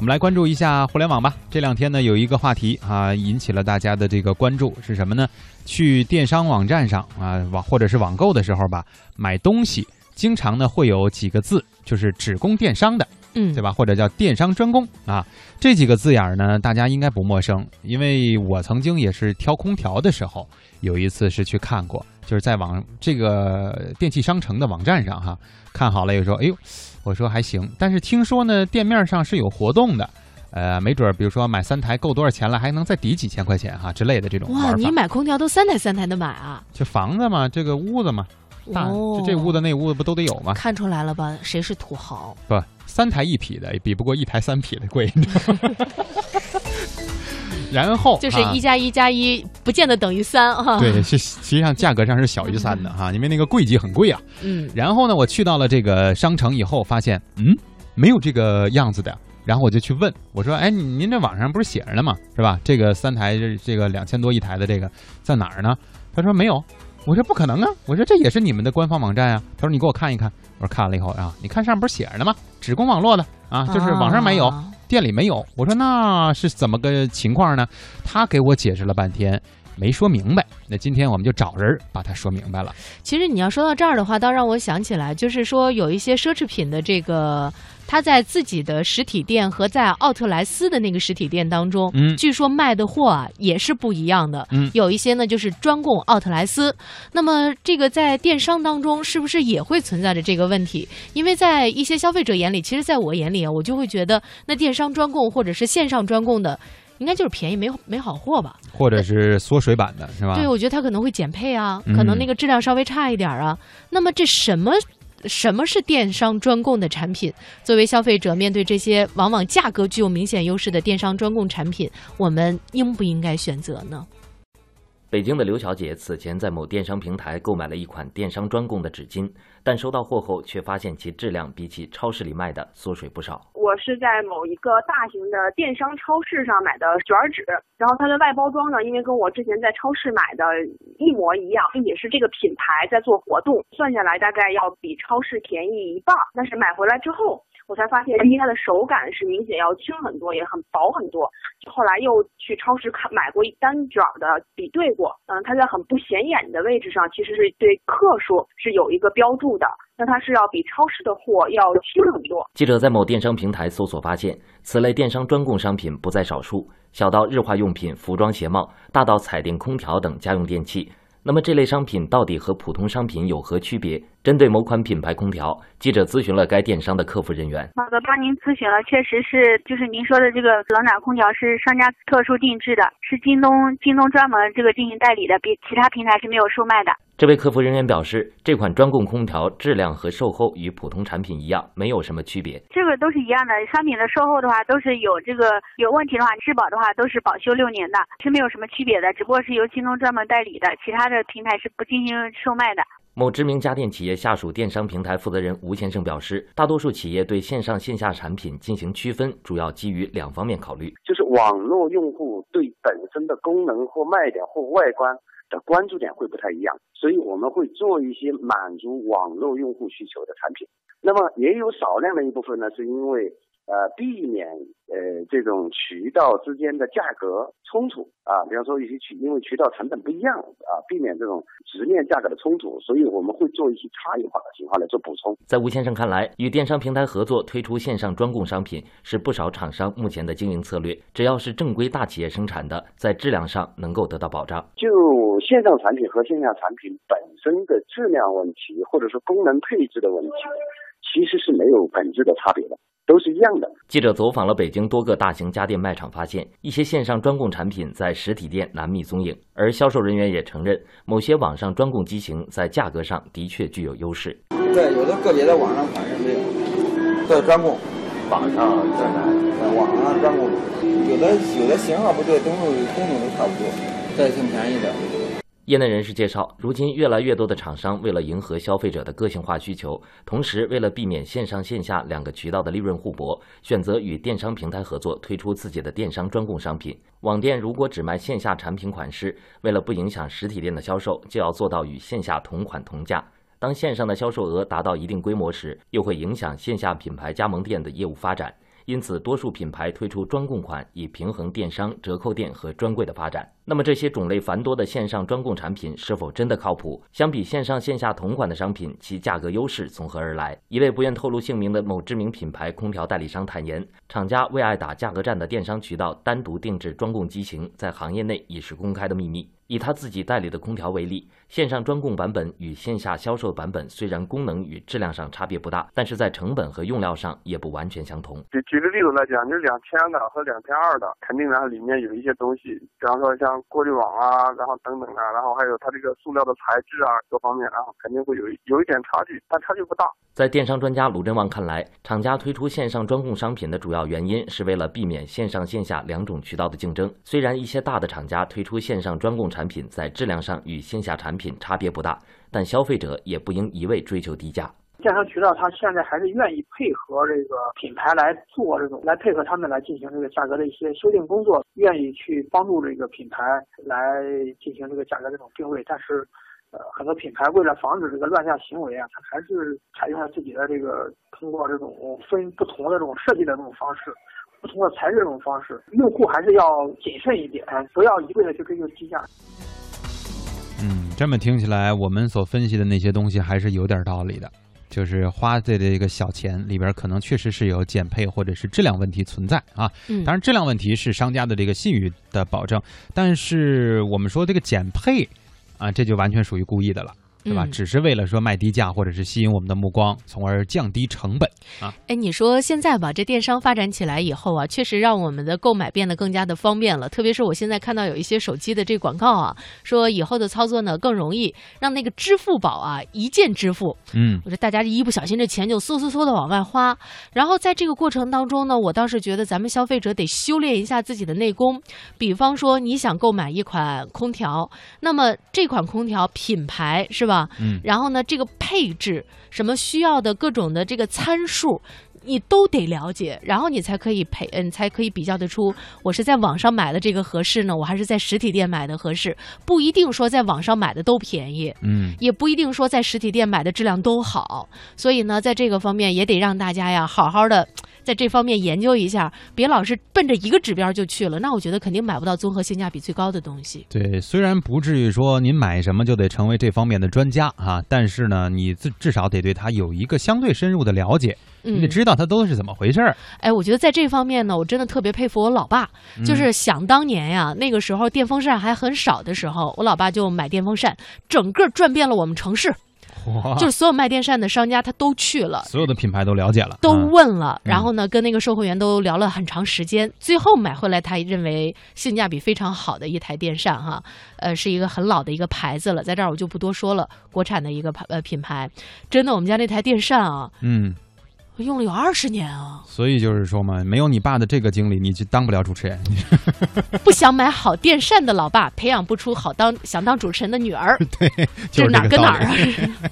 [0.00, 1.36] 我们来关注一下互联网吧。
[1.50, 5.28] 这两天呢，有一个话题啊，引起了大家的这个关注，是什么呢？
[5.66, 8.82] 去电商网站上啊，网或者是网购的时候吧，
[9.14, 13.70] 买东西经常呢会有几个字，就是只供电商的，嗯，对吧？
[13.70, 15.22] 或者叫电商专供啊，
[15.60, 20.48] 这几个字眼儿呢，大家应该不陌生，因为我曾经也是挑空调的时候，
[20.80, 25.36] 有一次是去看过，就是在网这个电器商城的网站上哈，
[25.72, 26.56] 看好了以后说，哎呦，
[27.02, 30.08] 我说还行，但是听说呢，店面上是有活动的。
[30.52, 36.62] 呃，没准儿，比如说买三台够多少钱了，还能再抵几千块钱哈之类的这种哇，你买空调都三台三台的买啊？
[36.72, 38.24] 就房子嘛，这个屋子嘛，
[38.72, 40.54] 大、哦就这屋子那屋子不都得有吗？
[40.54, 41.36] 看出来了吧？
[41.42, 42.36] 谁是土豪？
[42.46, 45.12] 不，三台一匹的比不过一台三匹的贵？
[47.72, 50.78] 然后啊就是一加一加一不见得等于三哈。
[50.78, 54.20] 对，实实际上价格上是小于三的哈，因为那个柜机很贵啊。
[54.42, 57.56] 嗯，然后呢，我去到了这个商城以后，发现嗯，
[57.94, 59.16] 没有这个样子的。
[59.44, 62.14] 然后我就去问我说：“哎，您这网上不是写着呢吗？
[62.36, 62.60] 是吧？
[62.62, 64.88] 这个三台这这个两千多一台的这个
[65.22, 65.74] 在哪儿呢？”
[66.14, 66.62] 他说：“没有。”
[67.06, 72.34] 我说：“不可能啊！”我说：“这也是你们的官方网站啊。”他说：“你给我看一看。”我说：“看了以后啊，你看上面不是写着呢吗？
[72.60, 77.66] 只供网络的啊，就是网上没有，啊店里没有。”我说：“那是怎么个情况呢？”
[78.04, 79.40] 他给我解释了半天，
[79.80, 80.46] 没说明白。
[80.68, 82.72] 那今天我们就找人把它说明白了。
[83.02, 87.52] 其实你要说到这儿的话，倒让我想起来，就是说有一些奢侈品的这个，
[87.86, 94.46] 它在自己的实体店和在奥特莱斯的那个实体店当中，嗯据说卖的货啊也是不一样的。
[94.50, 96.76] 嗯有一些呢就是专供奥特莱斯。
[97.12, 100.86] 那么这个在电商当中是不是也会存在着这个问题？
[101.14, 106.58] 因为在一些消费者眼里，其实在我眼里啊，我就会觉得那电商专供或者是线上专供的。
[107.00, 108.56] 应该就是便宜没没好货吧？
[108.72, 110.34] 或者是缩水版的是吧？
[110.34, 113.58] 对，我觉得它可能会减配啊，嗯可能那个质量稍微差一点儿啊。
[113.88, 114.72] 那么这什么
[115.24, 117.32] 什么是电商专供的产品？
[117.64, 124.06] 作为消费者，面对这些往往价格具有明显优势的电商专供产品，我们应不应该选择呢？
[125.10, 129.28] 北京的刘小姐此前在某电商平台购买了一款电商专供的纸巾，
[129.64, 133.42] 但收到货后却发现其质量比起超市里卖的缩水不少。
[133.54, 137.44] 我是在某一个大型的电商超市上买的卷纸，
[137.76, 140.44] 然后它的外包装呢，因为跟我之前在超市买的
[140.98, 146.14] 一模一样，也是这个品牌在做活动，算下来大概要比超市便宜一半。
[146.34, 151.30] 但是买回来之后，我才发现，第一它的手感是明显要轻很多，也很薄很多。
[151.70, 154.26] 后来又去超市看买过一单卷的
[154.56, 162.44] 比对过，嗯，它在很不显眼的位置上，其实是对克数是有一个标注的，那它是要比超市的货要轻很多。
[162.54, 170.90] 记者在某电商平台搜索发现，此类电商专供商品不在少数，小到日化用品、服装鞋帽，大到彩电、空调等家用电器。
[171.22, 174.02] 那么这类商品到底和普通商品有何区别？
[174.22, 177.66] 针对某款品牌空调，记者咨询了该电商的客服人员。
[177.76, 183.50] 好的，帮您咨询了，确实是，就是您说的这个冷暖空调是商家特殊定制的，是京东
[183.80, 186.92] 京东专门这个进行代理的，比其他平台是没有售卖的。
[187.16, 192.60] 这位客服人员表示，这款专供空调质量和售后与普通产品一样，没有什么区别。
[192.68, 202.82] 这个都是一样的，商品的售后的话都是有这个有问题的话，质保的话都是保修六年的，是没有什么区别的，只不过是由京东专门代理的，其他的平台是不进行售卖的。
[203.20, 210.90] 某知名家电企业下属电商平台负责人吴先生表示，大多数企业对线上线下产品进行区分，主要基于两方面考虑。
[211.04, 215.14] 就是网络用户对本身的功能或卖点或外观
[215.50, 220.66] 的关注点会不太一样，所以我们会做一些满足网络用户需求的产品。
[221.02, 223.30] 那么也有少量的一部分呢，是因为
[223.70, 224.48] 呃避免
[224.90, 235.36] 呃这种渠道之间的价格冲突啊，比方说一些渠因为渠道成本不一样啊，避免这种直面价格的冲突，所以我们会做一些差异化的情况来做补充。
[235.46, 240.98] 在吴先生看来，与电商平台合作推出线上专供商品是不少厂商目前的经营策略。
[241.14, 244.64] 只要是正规大企业生产的，在质量上能够得到保障。
[244.76, 250.30] 就线上产品和线下产品本身的质量问题，或者说功能配置的问题，
[251.00, 252.76] 其实是没有本质的差别的，
[253.06, 253.70] 都是一样的。
[253.86, 264.34] 记者走访了北京多个大型家电卖场，发现一些线上专供产品在实体店难觅踪影，而销售人员也承认，某些网上专供机型在价格上的确具有优势。
[264.72, 266.40] 对，有的个别的网上款式没有，
[267.28, 267.76] 对专供，
[268.30, 269.20] 网上在哪？
[269.60, 270.48] 在，网上专供，
[271.10, 272.60] 有的有的型号不对，东西
[272.96, 273.68] 功能都差不多，
[274.16, 274.88] 这挺便宜的。
[275.70, 286.98] 业内人士介绍，如今越来越多的厂商为了迎合消费者的个性化需求，同时为了避免线上线下两个渠道的利润互搏，选择与电商平台合作推出自己的电商专供商品。
[287.20, 293.24] 网店如果只卖线下产品款式，为了不影响实体店的销售，就要做到与线下同款同价。
[293.60, 298.52] 当线上的销售额达到一定规模时，又会影响线下品牌加盟店的业务发展。
[298.90, 303.48] 因此多数品牌推出专供款，以平衡电商、折扣店和专柜的发展。
[303.64, 307.00] 那么这些种类繁多的线上专供产品是否真的靠谱？
[307.12, 310.58] 相比线上线下同款的商品，其价格优势从何而来？
[310.66, 319.48] 一位不愿透露姓名的某知名品牌空调代理商坦言，厂家为爱打价格战的电商渠道单独定制专供机型，在行业内已是公开的秘密。
[319.70, 328.42] 以他自己代理的空调为例，线上专供版本与线下销售版本虽然功能与质量上差别不大，但是在成本和用料上也不完全相同。
[328.50, 340.04] 举举个例子来讲，你两千的和两千二的，肯定然后里面有一些东西，比方说像过滤网啊，然后等等啊，然后还有它这个塑料的材质啊，各方面，然后肯定会有有一点差距，但差距不大。
[340.32, 347.12] 在电商专家卢振旺看来，厂家推出线上专供商品的主要原因是为了避免线上线下两种渠道的竞争。
[347.24, 352.18] 虽然一些大的厂家推出线上专供产产品在质量上与线下产品差别不大，
[352.50, 354.64] 但消费者也不应一味追求低价。
[355.02, 363.44] 电商渠道它现在还是愿意配合这个品牌来做这种，来配合他们来进行这个价格的一些修订工作，愿意去帮助这个品牌
[363.84, 364.24] 来
[364.58, 366.26] 进行这个价格这种定位，但是。
[366.72, 374.14] 呃，很多品牌为了防止这个乱价行为啊，它还是采用了自己的这个通过这种分不同的这种设计的这种方式，
[374.60, 377.64] 不同的材质这种方式，用户还是要谨慎一点，
[377.94, 379.20] 不要一味的去追求低价。
[380.82, 384.50] 嗯，这么听起来，我们所分析的那些东西还是有点道理的，
[384.88, 389.90] 就是花的这个小钱里边，可能确实是有减配或者是质量问题存在啊。
[390.08, 392.80] 嗯，当然，质量问题是商家的这个信誉的保证，
[393.14, 395.28] 但是我们说这个减配。
[395.78, 397.10] 啊，这就完全属于故意的了。
[397.42, 397.66] 对吧？
[397.70, 401.48] 只是为了说卖低价，或者是吸引我们的目光，从而降低成本
[401.80, 401.94] 啊。
[402.06, 407.08] 哎，你说现在吧，这电商发展起来以后啊，确实让我们的购买变得更加的方便了。
[407.08, 413.96] 特别是我现在看到有一些手机的这广告啊，说以后的操作呢更容易，让那个支付宝啊一键支付。
[414.12, 416.96] 嗯，我说大家一不小心这钱就嗖嗖嗖的往外花。
[417.32, 421.80] 然后在这个过程当中呢，我倒是觉得咱们消费者得修炼一下自己的内功。
[422.18, 424.70] 比方说你想购买一款空调，
[425.00, 427.29] 那么这款空调品牌是吧？
[427.58, 428.10] 嗯，然后。
[428.10, 431.80] 呢这个配置，什么需要的各种的这个参数，
[432.24, 435.72] 你都得了解，然后你才可以配，嗯，才可以比较得出，
[436.02, 439.36] 我是在网上买的这个合适呢，我还是在实体店买的合适。
[439.64, 444.68] 不一定说在网上买的都便宜，嗯，也不一定说在实体店买的质量都好。
[444.96, 447.68] 所以呢，在这个方面也得让大家呀，好好的
[448.02, 451.38] 在这方面研究一下，别老是奔着一个指标就去了。
[451.38, 453.86] 那我觉得肯定买不到综合性价比最高的东西。
[453.88, 463.16] 对，虽然不至于说您买什么就得成为这方面的专家啊，但是呢，你至至少得对它有一个相对深入的了解，你得知道它都是怎么回事儿。
[463.40, 465.88] 哎，我觉得在这方面呢，我真的特别佩服我老爸。
[466.24, 470.96] 就是想当年呀，那个时候电风扇还很少的时候，我老爸就买电风扇，
[471.28, 472.74] 整个转遍了我们城市。
[473.58, 484.02] 就是所有卖电扇的商家，他都去了，所有的品牌都了解了，都问了，然后呢，跟那个售货员都聊了很长时间，最后买回来，他认为性价比非常好的一台电扇，哈，
[484.38, 488.70] 呃，是一个很老的一个牌子了，在这儿我就不多说了，国产的一个牌呃品牌，
[489.08, 490.94] 真的，我们家那台电扇啊，嗯，
[491.62, 495.98] 用了有二十年啊，所以就是说嘛，没有你爸的这个经历，你就当不了主持人。
[497.04, 501.30] 不想买好电扇的老爸，培养不出好当想当主持人的女儿， 对，
[501.70, 502.54] 就是哪跟哪儿啊？